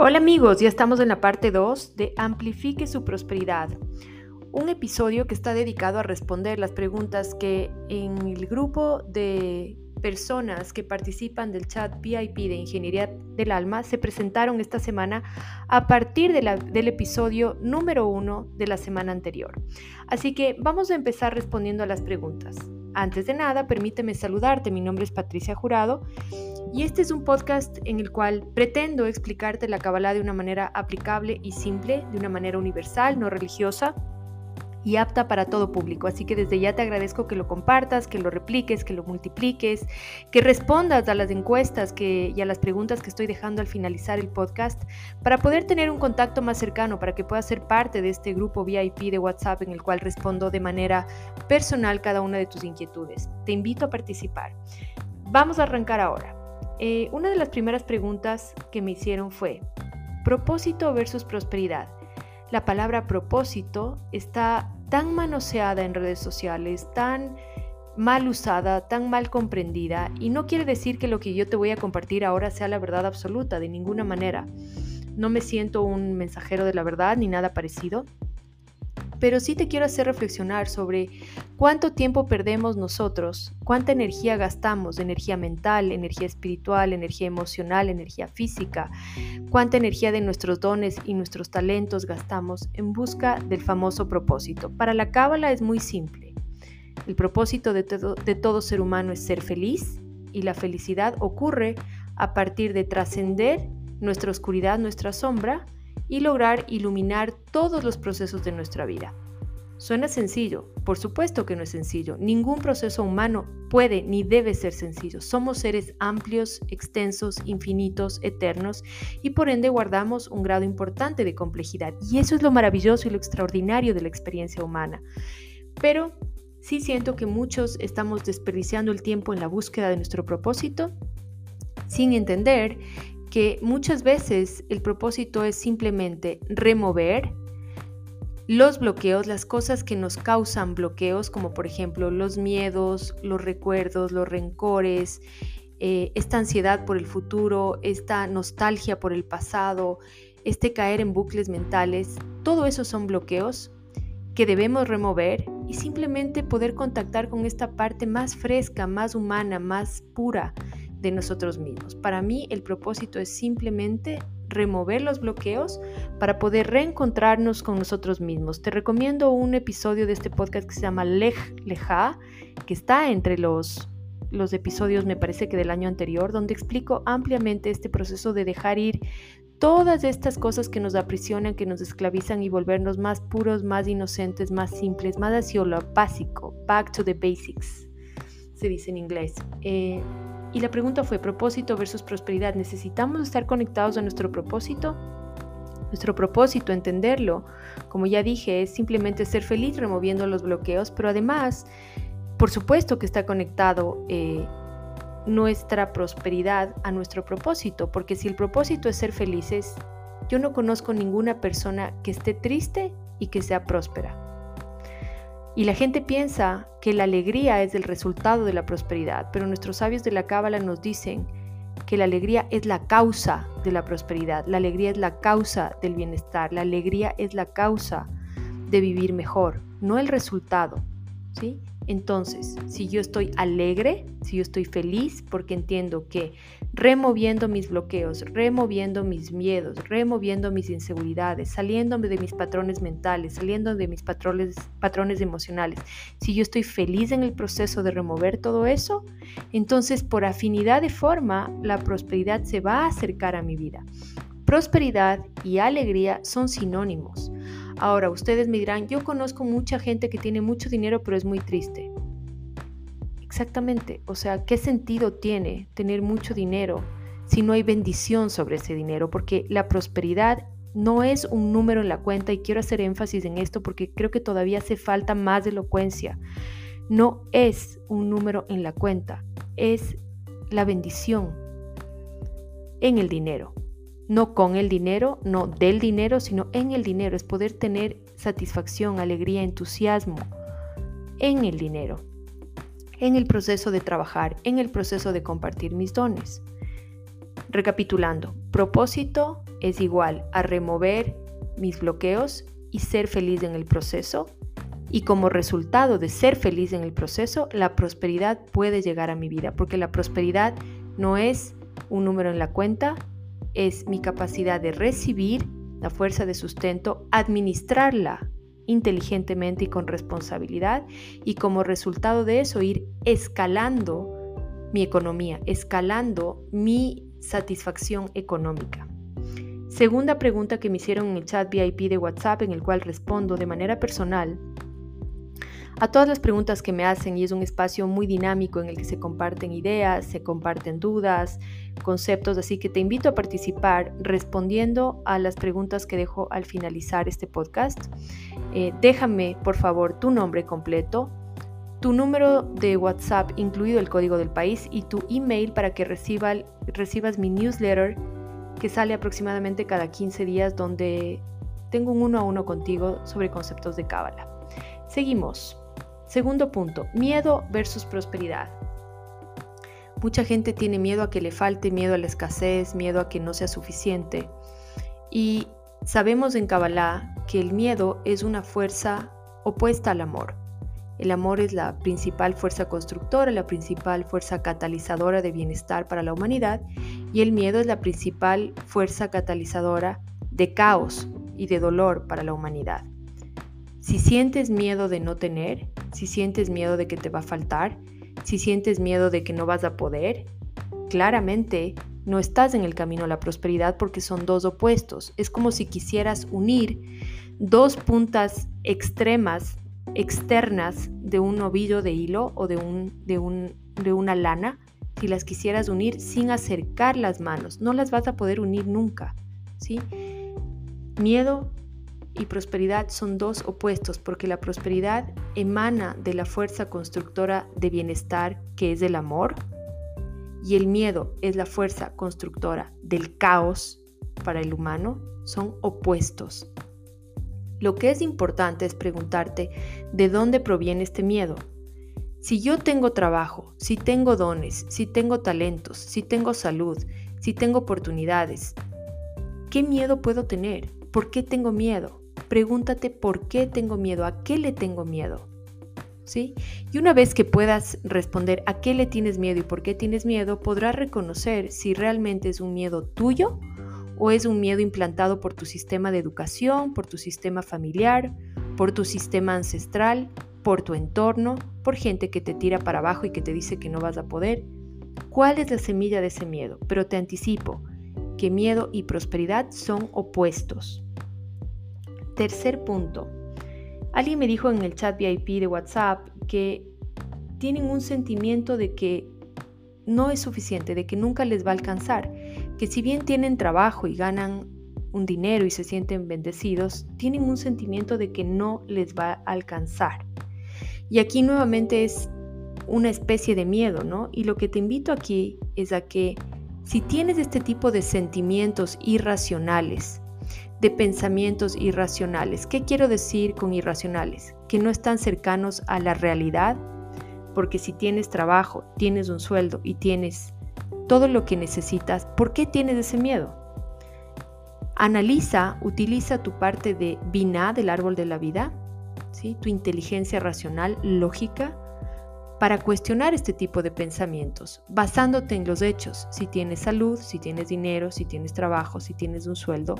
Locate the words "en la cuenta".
271.80-272.32, 278.48-279.24, 312.30-312.94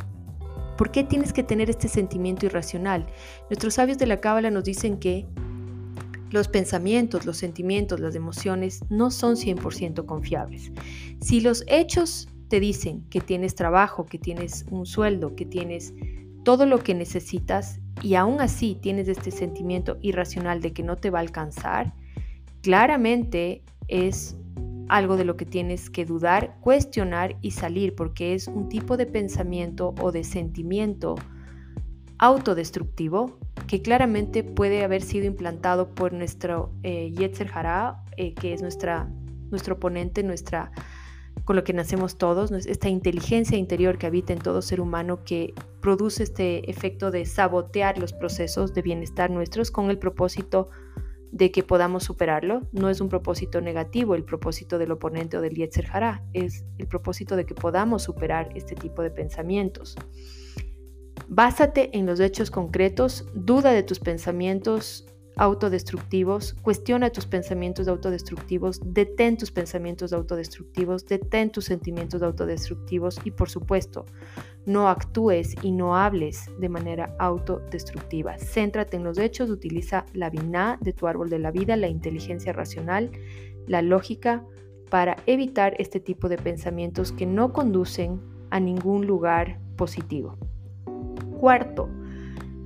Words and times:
¿Por 0.78 0.92
qué 0.92 1.02
tienes 1.02 1.32
que 1.32 1.42
tener 1.42 1.68
este 1.68 1.88
sentimiento 1.88 2.46
irracional? 2.46 3.04
Nuestros 3.50 3.74
sabios 3.74 3.98
de 3.98 4.06
la 4.06 4.20
Cábala 4.20 4.52
nos 4.52 4.62
dicen 4.62 5.00
que 5.00 5.26
los 6.30 6.46
pensamientos, 6.46 7.26
los 7.26 7.36
sentimientos, 7.36 7.98
las 7.98 8.14
emociones 8.14 8.84
no 8.88 9.10
son 9.10 9.34
100% 9.34 10.06
confiables. 10.06 10.70
Si 11.20 11.40
los 11.40 11.64
hechos 11.66 12.28
te 12.46 12.60
dicen 12.60 13.02
que 13.10 13.20
tienes 13.20 13.56
trabajo, 13.56 14.06
que 14.06 14.20
tienes 14.20 14.66
un 14.70 14.86
sueldo, 14.86 15.34
que 15.34 15.44
tienes 15.44 15.94
todo 16.44 16.64
lo 16.64 16.78
que 16.78 16.94
necesitas 16.94 17.80
y 18.00 18.14
aún 18.14 18.40
así 18.40 18.78
tienes 18.80 19.08
este 19.08 19.32
sentimiento 19.32 19.98
irracional 20.00 20.60
de 20.60 20.72
que 20.72 20.84
no 20.84 20.96
te 20.96 21.10
va 21.10 21.18
a 21.18 21.22
alcanzar, 21.22 21.92
claramente 22.62 23.62
es 23.88 24.36
algo 24.88 25.16
de 25.16 25.24
lo 25.24 25.36
que 25.36 25.46
tienes 25.46 25.90
que 25.90 26.04
dudar, 26.04 26.56
cuestionar 26.60 27.36
y 27.40 27.52
salir 27.52 27.94
porque 27.94 28.34
es 28.34 28.48
un 28.48 28.68
tipo 28.68 28.96
de 28.96 29.06
pensamiento 29.06 29.94
o 30.00 30.12
de 30.12 30.24
sentimiento 30.24 31.16
autodestructivo 32.18 33.38
que 33.66 33.82
claramente 33.82 34.42
puede 34.42 34.82
haber 34.84 35.02
sido 35.02 35.26
implantado 35.26 35.94
por 35.94 36.12
nuestro 36.12 36.72
eh, 36.82 37.12
Yetzer 37.12 37.50
Hara, 37.52 38.02
eh, 38.16 38.34
que 38.34 38.52
es 38.52 38.62
nuestra, 38.62 39.08
nuestro 39.50 39.74
oponente, 39.74 40.22
nuestra, 40.22 40.72
con 41.44 41.54
lo 41.54 41.64
que 41.64 41.72
nacemos 41.72 42.18
todos, 42.18 42.50
esta 42.50 42.88
inteligencia 42.88 43.56
interior 43.56 43.98
que 43.98 44.06
habita 44.06 44.32
en 44.32 44.38
todo 44.38 44.62
ser 44.62 44.80
humano 44.80 45.22
que 45.22 45.54
produce 45.80 46.22
este 46.22 46.68
efecto 46.70 47.10
de 47.10 47.24
sabotear 47.26 47.98
los 47.98 48.12
procesos 48.12 48.74
de 48.74 48.82
bienestar 48.82 49.30
nuestros 49.30 49.70
con 49.70 49.90
el 49.90 49.98
propósito 49.98 50.70
de 51.32 51.50
que 51.50 51.62
podamos 51.62 52.04
superarlo. 52.04 52.68
No 52.72 52.88
es 52.88 53.00
un 53.00 53.08
propósito 53.08 53.60
negativo 53.60 54.14
el 54.14 54.24
propósito 54.24 54.78
del 54.78 54.92
oponente 54.92 55.36
o 55.36 55.40
del 55.40 55.54
Yetzer 55.54 55.88
Hará, 55.92 56.24
es 56.32 56.64
el 56.78 56.86
propósito 56.86 57.36
de 57.36 57.46
que 57.46 57.54
podamos 57.54 58.02
superar 58.02 58.50
este 58.54 58.74
tipo 58.74 59.02
de 59.02 59.10
pensamientos. 59.10 59.96
Básate 61.28 61.96
en 61.96 62.06
los 62.06 62.20
hechos 62.20 62.50
concretos, 62.50 63.26
duda 63.34 63.72
de 63.72 63.82
tus 63.82 64.00
pensamientos 64.00 65.06
autodestructivos, 65.38 66.54
cuestiona 66.62 67.10
tus 67.10 67.26
pensamientos 67.26 67.88
autodestructivos, 67.88 68.80
detén 68.84 69.36
tus 69.36 69.50
pensamientos 69.50 70.12
autodestructivos, 70.12 71.06
detén 71.06 71.50
tus 71.50 71.64
sentimientos 71.64 72.22
autodestructivos 72.22 73.20
y 73.24 73.30
por 73.30 73.48
supuesto, 73.48 74.04
no 74.66 74.88
actúes 74.88 75.54
y 75.62 75.70
no 75.70 75.96
hables 75.96 76.50
de 76.58 76.68
manera 76.68 77.14
autodestructiva. 77.18 78.36
Céntrate 78.38 78.96
en 78.96 79.04
los 79.04 79.16
hechos, 79.18 79.48
utiliza 79.48 80.04
la 80.12 80.28
biná 80.28 80.76
de 80.80 80.92
tu 80.92 81.06
árbol 81.06 81.30
de 81.30 81.38
la 81.38 81.52
vida, 81.52 81.76
la 81.76 81.88
inteligencia 81.88 82.52
racional, 82.52 83.10
la 83.66 83.80
lógica 83.80 84.44
para 84.90 85.16
evitar 85.26 85.74
este 85.78 86.00
tipo 86.00 86.28
de 86.28 86.36
pensamientos 86.36 87.12
que 87.12 87.26
no 87.26 87.52
conducen 87.52 88.20
a 88.50 88.58
ningún 88.58 89.06
lugar 89.06 89.60
positivo. 89.76 90.36
Cuarto, 91.38 91.88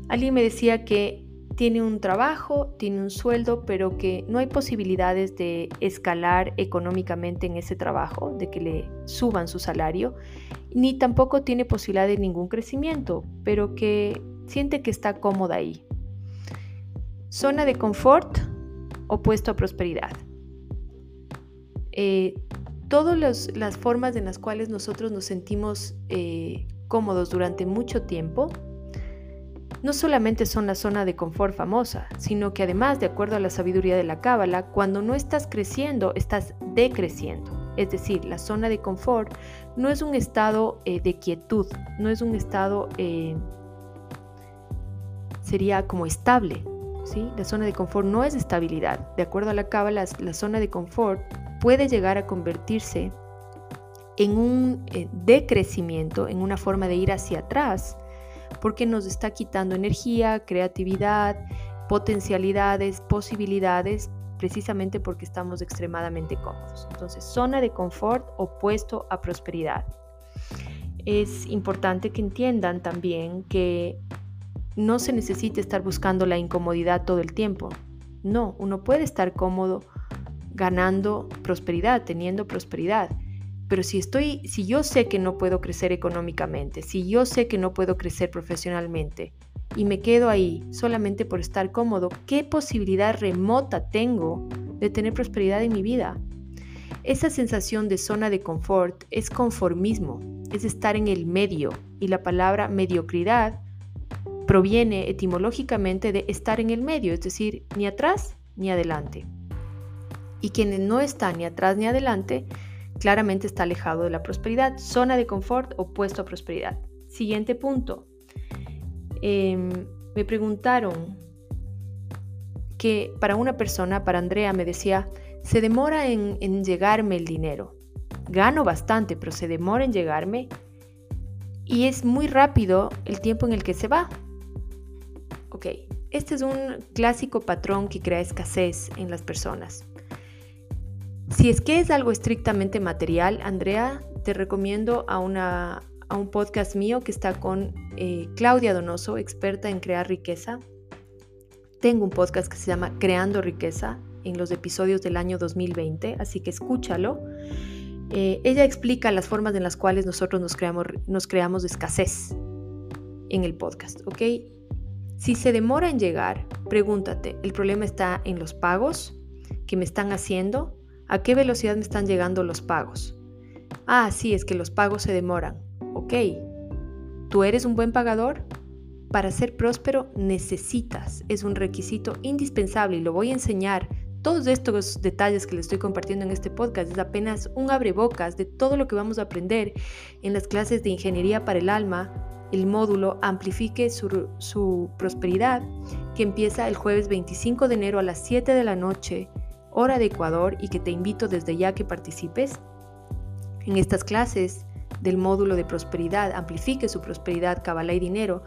alguien 0.09 0.35
me 0.35 0.43
decía 0.43 0.85
que 0.85 1.22
tiene 1.57 1.83
un 1.83 2.01
trabajo, 2.01 2.75
tiene 2.79 3.01
un 3.03 3.11
sueldo, 3.11 3.65
pero 3.67 3.99
que 3.99 4.25
no 4.29 4.39
hay 4.39 4.47
posibilidades 4.47 5.37
de 5.37 5.69
escalar 5.81 6.55
económicamente 6.57 7.47
en 7.47 7.57
ese 7.57 7.77
trabajo, 7.77 8.35
de 8.39 8.51
que 8.51 8.61
le 8.61 8.91
suban 9.05 9.49
su 9.49 9.59
salario, 9.59 10.15
ni 10.75 10.99
tampoco 10.99 11.43
tiene 11.43 11.65
posibilidad 11.65 12.07
de 12.07 12.17
ningún 12.17 12.49
crecimiento, 12.49 13.25
pero 13.45 13.75
que 13.75 14.23
siente 14.47 14.83
que 14.83 14.91
está 14.91 15.21
cómoda 15.21 15.57
ahí. 15.57 15.85
Zona 17.29 17.65
de 17.65 17.75
confort 17.75 18.39
opuesto 19.09 19.51
a 19.51 19.57
prosperidad. 19.57 20.13
Eh, 21.93 22.35
todas 22.89 23.51
las 23.55 23.77
formas 23.77 24.17
en 24.17 24.25
las 24.25 24.39
cuales 24.39 24.69
nosotros 24.69 25.13
nos 25.13 25.27
sentimos 25.27 25.95
eh, 26.09 26.67
cómodos 26.89 27.31
durante 27.31 27.67
mucho 27.67 28.03
tiempo 28.03 28.51
no 29.83 29.93
solamente 29.93 30.47
son 30.47 30.67
la 30.67 30.75
zona 30.75 31.05
de 31.05 31.17
confort 31.17 31.55
famosa, 31.55 32.07
sino 32.19 32.55
que 32.55 32.63
además, 32.63 33.01
de 33.01 33.07
acuerdo 33.07 33.37
a 33.37 33.41
la 33.41 33.51
sabiduría 33.51 33.97
de 33.97 34.05
la 34.05 34.21
Cábala, 34.21 34.67
cuando 34.67 35.03
no 35.03 35.15
estás 35.15 35.49
creciendo, 35.51 36.13
estás 36.15 36.55
decreciendo. 36.75 37.51
Es 37.77 37.91
decir, 37.91 38.25
la 38.25 38.39
zona 38.39 38.69
de 38.69 38.79
confort 38.79 39.35
no 39.77 39.89
es 39.89 40.03
un 40.03 40.15
estado 40.15 40.79
eh, 40.85 41.01
de 41.01 41.19
quietud, 41.19 41.67
no 41.99 42.11
es 42.11 42.23
un 42.23 42.35
estado, 42.35 42.89
eh, 42.97 43.37
sería 45.43 45.87
como 45.89 46.07
estable. 46.07 46.63
¿sí? 47.05 47.29
La 47.37 47.45
zona 47.45 47.65
de 47.65 47.73
confort 47.73 48.07
no 48.07 48.23
es 48.23 48.35
estabilidad. 48.35 49.15
De 49.17 49.23
acuerdo 49.23 49.51
a 49.51 49.55
la 49.55 49.69
Cábala, 49.69 50.05
la 50.19 50.33
zona 50.33 50.61
de 50.61 50.71
confort 50.71 51.21
puede 51.61 51.89
llegar 51.89 52.19
a 52.19 52.27
convertirse 52.27 53.11
en 54.17 54.37
un 54.37 54.85
eh, 54.93 55.09
decrecimiento, 55.25 56.29
en 56.29 56.39
una 56.39 56.57
forma 56.57 56.87
de 56.87 56.95
ir 56.95 57.11
hacia 57.11 57.41
atrás, 57.41 57.97
porque 58.63 58.87
nos 58.87 59.07
está 59.07 59.33
quitando 59.33 59.75
energía, 59.75 60.45
creatividad, 60.47 61.37
potencialidades, 61.89 63.01
posibilidades, 63.01 64.09
precisamente 64.39 65.01
porque 65.01 65.25
estamos 65.25 65.61
extremadamente 65.63 66.37
cómodos. 66.37 66.87
Entonces, 66.93 67.25
zona 67.25 67.61
de 67.61 67.71
confort 67.71 68.25
opuesto 68.39 69.07
a 69.11 69.21
prosperidad. 69.21 69.85
Es 71.05 71.45
importante 71.47 72.11
que 72.11 72.21
entiendan 72.21 72.81
también 72.83 73.43
que 73.43 73.99
no 74.77 75.01
se 75.01 75.13
necesita 75.13 75.61
estar 75.61 75.83
buscando 75.83 76.25
la 76.25 76.39
incomodidad 76.39 77.05
todo 77.05 77.19
el 77.19 77.35
tiempo. 77.35 77.69
No, 78.23 78.55
uno 78.59 78.85
puede 78.85 79.03
estar 79.03 79.33
cómodo 79.33 79.81
ganando 80.55 81.29
prosperidad, 81.43 82.05
teniendo 82.05 82.47
prosperidad. 82.47 83.11
Pero 83.73 83.83
si 83.83 83.97
estoy, 83.97 84.47
si 84.47 84.67
yo 84.67 84.83
sé 84.83 85.09
que 85.09 85.19
no 85.19 85.39
puedo 85.39 85.63
crecer 85.63 85.93
económicamente, 85.93 86.83
si 86.83 87.09
yo 87.09 87.25
sé 87.25 87.49
que 87.49 87.57
no 87.57 87.73
puedo 87.73 87.97
crecer 87.97 88.31
profesionalmente 88.31 89.33
y 89.75 89.87
me 89.87 90.01
quedo 90.01 90.29
ahí 90.29 90.63
solamente 90.73 91.25
por 91.25 91.41
estar 91.41 91.73
cómodo, 91.73 92.11
¿qué 92.27 92.45
posibilidad 92.45 93.19
remota 93.19 93.89
tengo 93.89 94.47
de 94.79 94.91
tener 94.91 95.15
prosperidad 95.15 95.63
en 95.63 95.73
mi 95.73 95.81
vida? 95.81 96.19
Esa 97.03 97.31
sensación 97.31 97.89
de 97.89 97.97
zona 97.97 98.29
de 98.29 98.41
confort 98.41 99.05
es 99.11 99.31
conformismo, 99.31 100.21
es 100.53 100.67
estar 100.67 100.95
en 100.95 101.09
el 101.09 101.25
medio 101.25 101.71
y 101.99 102.09
la 102.09 102.23
palabra 102.23 102.69
mediocridad 102.69 103.59
proviene 104.47 105.09
etimológicamente 105.09 106.13
de 106.13 106.27
estar 106.29 106.61
en 106.61 106.69
el 106.69 106.83
medio, 106.83 107.15
es 107.15 107.23
decir, 107.23 107.65
ni 107.75 107.87
atrás 107.87 108.37
ni 108.55 108.71
adelante. 108.71 109.25
Y 110.43 110.51
quienes 110.51 110.81
no 110.81 111.01
están 111.01 111.39
ni 111.39 111.47
atrás 111.47 111.79
ni 111.79 111.87
adelante 111.87 112.45
claramente 113.03 113.49
está 113.49 113.65
alejado 113.65 114.05
de 114.05 114.11
la 114.11 114.23
prosperidad. 114.23 114.79
Zona 114.79 115.17
de 115.17 115.27
confort 115.27 115.75
opuesto 115.77 116.23
a 116.23 116.25
prosperidad. 116.25 116.79
Siguiente 117.09 117.57
punto. 117.57 118.07
Em, 119.21 119.71
me 120.15 120.25
preguntaron 120.25 121.19
que 122.79 123.13
para 123.19 123.35
una 123.35 123.57
persona, 123.57 124.05
para 124.05 124.21
Andrea, 124.21 124.53
me 124.53 124.65
decía, 124.65 125.09
se 125.43 125.61
demora 125.61 126.07
en, 126.07 126.39
en 126.41 126.63
llegarme 126.63 127.17
el 127.17 127.25
dinero. 127.25 127.75
Gano 128.29 128.63
bastante, 128.63 129.17
pero 129.17 129.33
se 129.33 129.49
demora 129.49 129.85
en 129.85 129.93
llegarme 129.93 130.49
y 131.65 131.87
es 131.87 132.05
muy 132.05 132.29
rápido 132.29 132.89
el 133.05 133.21
tiempo 133.21 133.47
en 133.47 133.53
el 133.53 133.65
que 133.65 133.75
se 133.75 133.89
va. 133.89 134.09
Ok, 135.49 135.67
este 136.13 136.37
es 136.37 136.43
un 136.43 136.85
clásico 136.95 137.41
patrón 137.41 137.89
que 137.89 138.01
crea 138.01 138.21
escasez 138.21 138.91
en 138.97 139.11
las 139.11 139.23
personas. 139.23 139.85
Si 141.37 141.49
es 141.49 141.63
que 141.63 141.81
es 141.81 141.91
algo 141.91 142.13
estrictamente 142.13 142.79
material, 142.79 143.41
Andrea, 143.43 144.03
te 144.23 144.35
recomiendo 144.35 145.07
a, 145.09 145.19
una, 145.19 145.83
a 146.09 146.17
un 146.17 146.31
podcast 146.31 146.77
mío 146.77 147.01
que 147.01 147.11
está 147.11 147.41
con 147.41 147.75
eh, 147.97 148.29
Claudia 148.37 148.75
Donoso, 148.75 149.17
experta 149.17 149.71
en 149.71 149.81
crear 149.81 150.07
riqueza. 150.07 150.61
Tengo 151.81 152.05
un 152.05 152.11
podcast 152.11 152.49
que 152.49 152.59
se 152.59 152.67
llama 152.67 152.99
Creando 152.99 153.41
Riqueza 153.41 153.99
en 154.25 154.37
los 154.37 154.51
episodios 154.51 155.01
del 155.01 155.17
año 155.17 155.39
2020, 155.39 156.17
así 156.21 156.41
que 156.41 156.51
escúchalo. 156.51 157.19
Eh, 158.11 158.41
ella 158.45 158.65
explica 158.65 159.11
las 159.11 159.27
formas 159.27 159.55
en 159.55 159.63
las 159.63 159.77
cuales 159.77 160.05
nosotros 160.05 160.41
nos 160.41 160.55
creamos, 160.55 160.85
nos 161.07 161.27
creamos 161.27 161.65
escasez 161.65 162.37
en 163.31 163.45
el 163.45 163.55
podcast, 163.55 164.07
¿ok? 164.07 164.21
Si 165.17 165.35
se 165.35 165.53
demora 165.53 165.89
en 165.89 165.99
llegar, 165.99 166.47
pregúntate, 166.69 167.37
¿el 167.43 167.55
problema 167.55 167.87
está 167.87 168.21
en 168.25 168.39
los 168.39 168.53
pagos 168.53 169.19
que 169.67 169.77
me 169.77 169.85
están 169.85 170.13
haciendo? 170.13 170.82
¿A 171.13 171.23
qué 171.23 171.35
velocidad 171.35 171.75
me 171.75 171.83
están 171.83 172.07
llegando 172.07 172.43
los 172.43 172.63
pagos? 172.63 173.15
Ah, 173.87 174.11
sí, 174.11 174.33
es 174.33 174.47
que 174.47 174.55
los 174.55 174.71
pagos 174.71 175.03
se 175.03 175.13
demoran. 175.13 175.59
Ok. 175.93 176.15
¿Tú 177.29 177.45
eres 177.45 177.67
un 177.67 177.77
buen 177.77 177.93
pagador? 177.93 178.47
Para 179.11 179.31
ser 179.31 179.55
próspero 179.55 180.11
necesitas, 180.17 181.23
es 181.29 181.43
un 181.43 181.55
requisito 181.55 182.15
indispensable 182.23 182.97
y 182.97 183.03
lo 183.03 183.13
voy 183.13 183.29
a 183.29 183.35
enseñar. 183.35 183.91
Todos 184.23 184.47
estos 184.47 185.03
detalles 185.03 185.47
que 185.47 185.57
les 185.57 185.67
estoy 185.67 185.77
compartiendo 185.77 186.25
en 186.25 186.31
este 186.31 186.49
podcast 186.49 186.91
es 186.91 186.99
apenas 186.99 187.51
un 187.57 187.71
abrebocas 187.71 188.39
de 188.39 188.47
todo 188.47 188.79
lo 188.79 188.89
que 188.89 188.95
vamos 188.95 189.19
a 189.19 189.23
aprender 189.23 189.75
en 190.23 190.33
las 190.33 190.49
clases 190.49 190.83
de 190.83 190.89
Ingeniería 190.89 191.45
para 191.45 191.59
el 191.59 191.69
Alma, 191.69 192.11
el 192.53 192.65
módulo 192.65 193.19
Amplifique 193.21 193.91
su, 193.91 194.89
prosperidad, 194.97 195.61
que 196.15 196.23
empieza 196.23 196.69
el 196.69 196.75
jueves 196.75 197.09
25 197.09 197.69
de 197.69 197.75
enero 197.75 197.99
a 197.99 198.03
las 198.03 198.25
7 198.25 198.55
de 198.55 198.65
la 198.65 198.77
noche 198.77 199.29
hora 199.73 199.99
de 199.99 200.07
Ecuador 200.07 200.57
y 200.61 200.69
que 200.69 200.81
te 200.81 200.91
invito 200.91 201.29
desde 201.29 201.57
ya 201.57 201.75
que 201.75 201.85
participes. 201.85 202.61
En 203.65 203.77
estas 203.77 204.05
clases 204.05 204.67
del 205.01 205.17
módulo 205.17 205.57
de 205.57 205.65
prosperidad, 205.65 206.33
amplifique 206.33 206.89
su 206.89 207.01
prosperidad, 207.01 207.63
cabala 207.65 207.93
y 207.93 208.01
dinero, 208.01 208.43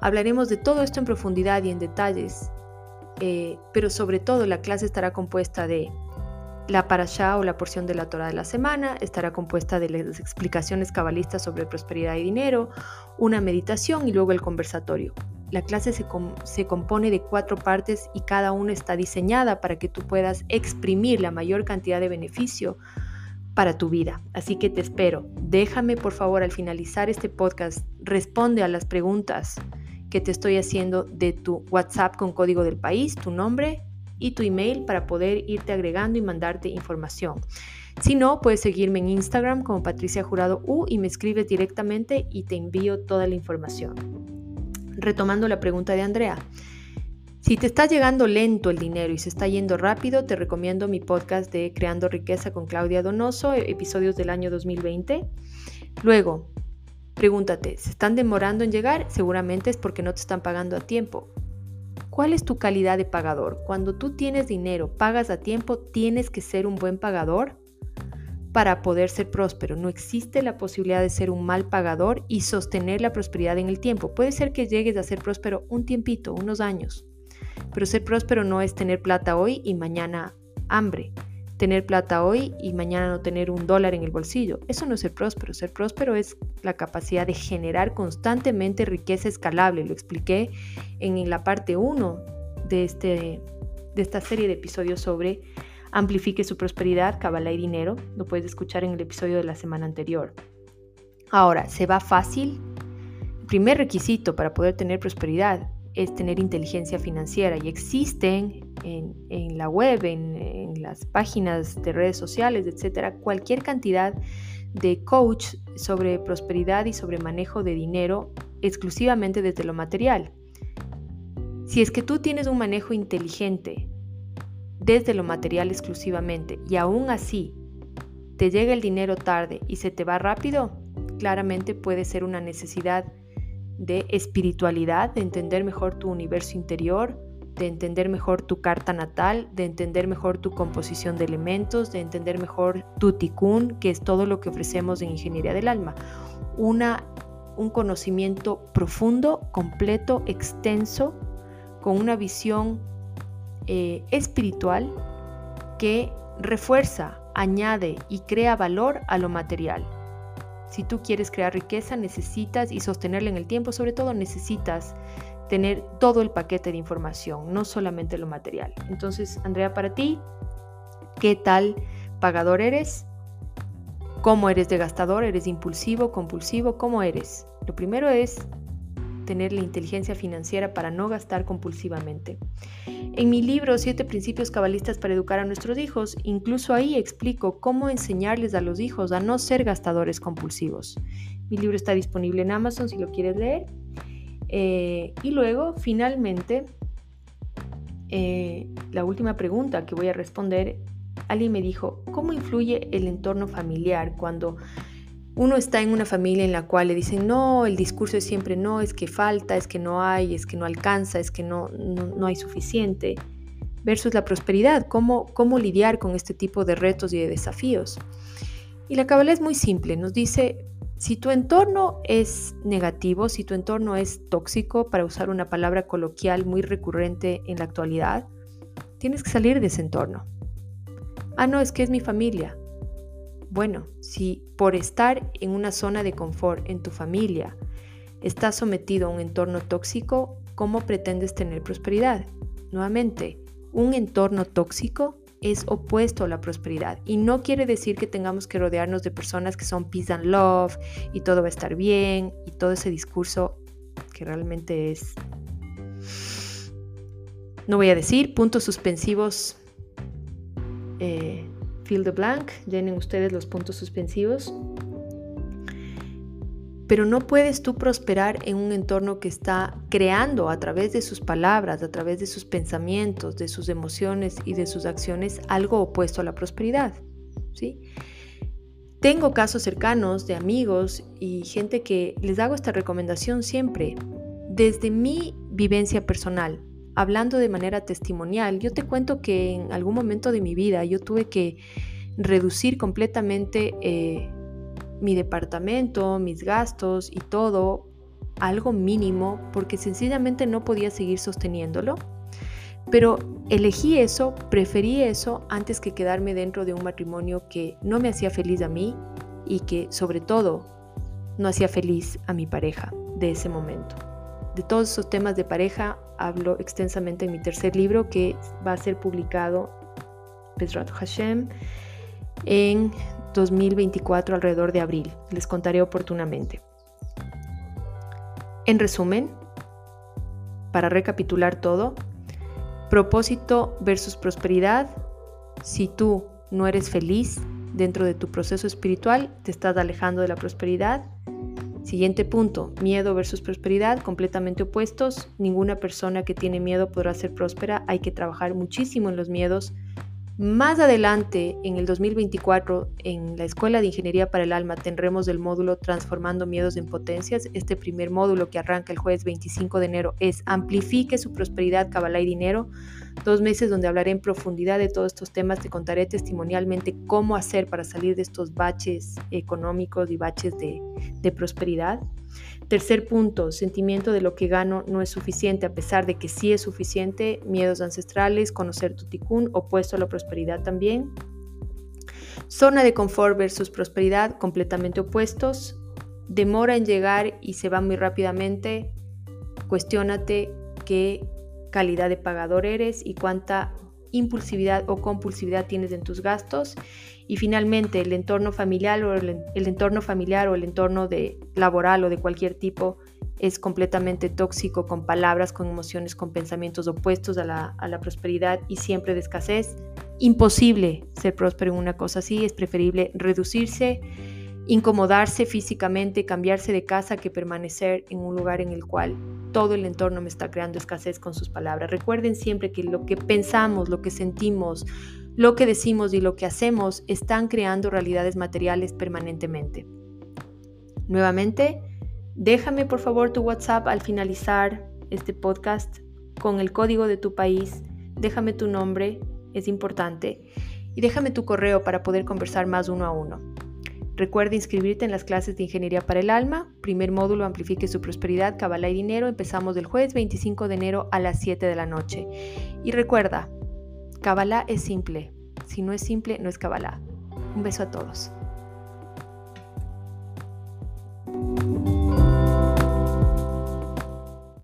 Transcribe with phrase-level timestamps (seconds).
[0.00, 2.50] hablaremos de todo esto en profundidad y en detalles,
[3.20, 5.90] eh, pero sobre todo la clase estará compuesta de
[6.68, 10.20] la parashá o la porción de la Torah de la semana, estará compuesta de las
[10.20, 12.68] explicaciones cabalistas sobre prosperidad y dinero,
[13.16, 15.14] una meditación y luego el conversatorio.
[15.50, 16.04] La clase se,
[16.44, 21.20] se, compone de cuatro partes y cada una está diseñada para que tú puedas exprimir
[21.20, 22.76] la mayor cantidad de beneficio
[23.54, 24.20] para tu vida.
[24.34, 25.26] Así que te espero.
[25.40, 29.56] Déjame por favor al finalizar este podcast, responde a las preguntas
[30.10, 33.82] que te estoy haciendo de tu WhatsApp con código del país, tu nombre
[34.18, 37.40] y tu email para poder irte agregando y mandarte información.
[38.00, 42.44] Si no, puedes seguirme en Instagram como Patricia Jurado U y me escribes directamente y
[42.44, 44.37] te envío toda la información
[44.98, 46.38] retomando la pregunta de Andrea,
[47.40, 51.00] Si te está llegando lento el dinero y se está yendo rápido, te recomiendo mi
[51.00, 55.24] podcast de Creando Riqueza con Claudia Donoso, e, episodios del año 2020.
[56.02, 56.50] Luego,
[57.14, 59.06] pregúntate, ¿se están demorando en llegar?
[59.08, 61.28] Seguramente es porque no te están pagando a tiempo.
[62.10, 63.62] ¿Cuál es tu calidad de pagador?
[63.66, 67.56] Cuando tú tienes dinero, pagas a tiempo, tienes que ser un buen pagador
[68.52, 69.76] para poder ser próspero.
[69.76, 73.80] No existe la posibilidad de ser un mal pagador y sostener la prosperidad en el
[73.80, 74.14] tiempo.
[74.14, 77.04] Puede ser que llegues a ser próspero un tiempito, unos años,
[77.72, 80.34] pero ser próspero no es tener plata hoy y mañana
[80.68, 81.12] hambre.
[81.56, 84.60] Tener plata hoy y mañana no tener un dólar en el bolsillo.
[84.68, 85.52] Eso no es ser próspero.
[85.52, 89.84] Ser próspero es la capacidad de generar constantemente riqueza escalable.
[89.84, 90.50] Lo expliqué
[91.00, 92.24] en la parte 1
[92.68, 93.42] de, este,
[93.96, 95.40] de esta serie de episodios sobre
[95.92, 97.96] amplifique su prosperidad, cabala y dinero.
[98.16, 100.34] Lo puedes escuchar en el episodio de la semana anterior.
[101.30, 102.60] Ahora, ¿se va fácil?
[103.40, 109.68] El primer requisito para poder tener prosperidad es tener inteligencia financiera y existen en, la
[109.68, 114.14] web, en, en, las páginas de redes sociales, etcétera, cualquier cantidad
[114.74, 120.30] de coach sobre prosperidad y sobre manejo de dinero exclusivamente desde lo material.
[121.66, 123.88] Si es que tú tienes un manejo inteligente
[124.80, 127.54] desde lo material exclusivamente y aún así
[128.36, 130.70] te llega el dinero tarde y se te va rápido,
[131.18, 133.04] claramente puede ser una necesidad
[133.78, 137.18] de espiritualidad, de entender mejor tu universo interior,
[137.56, 142.38] de entender mejor tu carta natal, de entender mejor tu composición de elementos, de entender
[142.38, 145.94] mejor tu tikkun, que es todo lo que ofrecemos en Ingeniería del Alma.
[146.56, 147.04] Una,
[147.56, 151.14] un conocimiento profundo, completo, extenso,
[151.80, 152.80] con una visión
[153.68, 154.92] eh, espiritual
[155.78, 156.10] que
[156.40, 159.84] refuerza, añade y crea valor a lo material.
[160.70, 164.94] Si tú quieres crear riqueza, necesitas y sostenerla en el tiempo, sobre todo necesitas
[165.48, 168.74] tener todo el paquete de información, no solamente lo material.
[168.88, 170.18] Entonces, Andrea, para ti,
[171.20, 171.74] ¿qué tal
[172.20, 173.06] pagador eres?
[174.22, 175.24] ¿Cómo eres de gastador?
[175.24, 176.76] ¿Eres impulsivo, compulsivo?
[176.76, 177.46] ¿Cómo eres?
[177.66, 178.46] Lo primero es
[179.28, 182.38] tener la inteligencia financiera para no gastar compulsivamente.
[182.86, 187.90] En mi libro Siete Principios Cabalistas para Educar a nuestros hijos, incluso ahí explico cómo
[187.90, 190.98] enseñarles a los hijos a no ser gastadores compulsivos.
[191.50, 193.66] Mi libro está disponible en Amazon si lo quieres leer.
[194.48, 196.64] Eh, y luego, finalmente,
[198.08, 200.78] eh, la última pregunta que voy a responder,
[201.28, 204.56] alguien me dijo, ¿cómo influye el entorno familiar cuando
[205.38, 208.56] uno está en una familia en la cual le dicen, no, el discurso es siempre
[208.56, 211.68] no, es que falta, es que no hay, es que no alcanza, es que no,
[211.68, 213.14] no, hay suficiente,
[213.84, 218.00] versus la prosperidad, ¿cómo, cómo lidiar con este tipo de retos y de desafíos.
[218.88, 223.54] Y la Kabbalah es muy simple, nos dice, si tu entorno es negativo, si tu
[223.54, 228.26] entorno es tóxico, para usar una palabra coloquial muy recurrente en la actualidad,
[228.98, 230.26] tienes que salir de ese entorno.
[231.36, 232.58] Ah, no, es que es mi familia.
[233.50, 237.56] Bueno, si por estar en una zona de confort en tu familia
[238.22, 242.26] estás sometido a un entorno tóxico, ¿cómo pretendes tener prosperidad?
[242.72, 243.38] Nuevamente,
[243.72, 248.58] un entorno tóxico es opuesto a la prosperidad y no quiere decir que tengamos que
[248.58, 250.76] rodearnos de personas que son peace and love
[251.12, 253.56] y todo va a estar bien y todo ese discurso
[254.12, 255.14] que realmente es,
[257.66, 259.56] no voy a decir, puntos suspensivos
[260.98, 261.48] eh,
[261.88, 264.52] fill the blank, llenen ustedes los puntos suspensivos.
[266.86, 271.20] Pero no puedes tú prosperar en un entorno que está creando a través de sus
[271.20, 276.20] palabras, a través de sus pensamientos, de sus emociones y de sus acciones algo opuesto
[276.20, 276.94] a la prosperidad.
[277.54, 277.80] ¿sí?
[279.00, 283.96] Tengo casos cercanos de amigos y gente que les hago esta recomendación siempre.
[284.50, 286.60] Desde mi vivencia personal,
[286.98, 290.98] hablando de manera testimonial, yo te cuento que en algún momento de mi vida yo
[290.98, 291.56] tuve que
[292.16, 294.28] reducir completamente eh,
[295.00, 297.86] mi departamento, mis gastos y todo
[298.40, 301.94] algo mínimo porque sencillamente no podía seguir sosteniéndolo.
[302.90, 308.08] Pero elegí eso, preferí eso antes que quedarme dentro de un matrimonio que no me
[308.08, 308.96] hacía feliz a mí
[309.46, 310.66] y que sobre todo
[311.38, 313.94] no hacía feliz a mi pareja de ese momento.
[314.56, 318.76] De todos esos temas de pareja hablo extensamente en mi tercer libro que va a
[318.76, 319.70] ser publicado,
[320.92, 321.48] Hashem,
[322.44, 322.92] en
[323.34, 325.12] 2024 alrededor de abril.
[325.30, 326.60] Les contaré oportunamente.
[328.66, 329.30] En resumen,
[330.72, 331.94] para recapitular todo,
[332.90, 334.90] propósito versus prosperidad.
[335.62, 337.40] Si tú no eres feliz
[337.72, 341.04] dentro de tu proceso espiritual, te estás alejando de la prosperidad.
[341.88, 345.30] Siguiente punto, miedo versus prosperidad, completamente opuestos.
[345.38, 347.82] Ninguna persona que tiene miedo podrá ser próspera.
[347.86, 349.72] Hay que trabajar muchísimo en los miedos.
[350.38, 355.40] Más adelante, en el 2024, en la Escuela de Ingeniería para el Alma, tendremos el
[355.40, 357.48] módulo Transformando Miedos en Potencias.
[357.54, 362.20] Este primer módulo que arranca el jueves 25 de enero es Amplifique su prosperidad, Kabbalah
[362.20, 362.68] y dinero.
[363.24, 365.58] Dos meses donde hablaré en profundidad de todos estos temas.
[365.58, 370.80] Te contaré testimonialmente cómo hacer para salir de estos baches económicos y baches de,
[371.20, 371.98] de prosperidad.
[372.68, 376.52] Tercer punto, sentimiento de lo que gano no es suficiente, a pesar de que sí
[376.52, 381.14] es suficiente, miedos ancestrales, conocer tu ticún, opuesto a la prosperidad también.
[382.48, 385.80] Zona de confort versus prosperidad, completamente opuestos.
[386.28, 388.92] Demora en llegar y se va muy rápidamente.
[389.68, 390.52] Cuestiónate
[390.84, 391.26] qué
[391.70, 393.74] calidad de pagador eres y cuánta
[394.12, 396.74] impulsividad o compulsividad tienes en tus gastos
[397.26, 402.08] y finalmente el entorno familiar o el, entorno familiar o el entorno de laboral o
[402.08, 402.98] de cualquier tipo
[403.38, 408.60] es completamente tóxico con palabras, con emociones, con pensamientos opuestos a la, a la prosperidad
[408.66, 409.76] y siempre de escasez.
[410.18, 414.00] Imposible ser próspero en una cosa así, es preferible reducirse,
[414.68, 419.16] incomodarse físicamente, cambiarse de casa que permanecer en un lugar en el cual
[419.50, 421.90] todo el entorno me está creando escasez con sus palabras.
[421.90, 424.84] Recuerden siempre que lo que pensamos, lo que sentimos,
[425.36, 429.86] lo que decimos y lo que hacemos están creando realidades materiales permanentemente.
[431.06, 431.80] Nuevamente,
[432.34, 436.00] déjame por favor tu WhatsApp al finalizar este podcast
[436.42, 437.82] con el código de tu país.
[438.16, 439.18] Déjame tu nombre,
[439.54, 440.42] es importante.
[440.94, 443.40] Y déjame tu correo para poder conversar más uno a uno.
[444.18, 446.74] Recuerda inscribirte en las clases de Ingeniería para el Alma.
[446.80, 449.28] Primer módulo Amplifique su prosperidad, Cabala y Dinero.
[449.28, 452.26] Empezamos del jueves 25 de enero a las 7 de la noche.
[452.82, 453.48] Y recuerda,
[454.20, 455.32] Cabala es simple.
[455.66, 457.00] Si no es simple, no es Cabala.
[457.54, 458.32] Un beso a todos.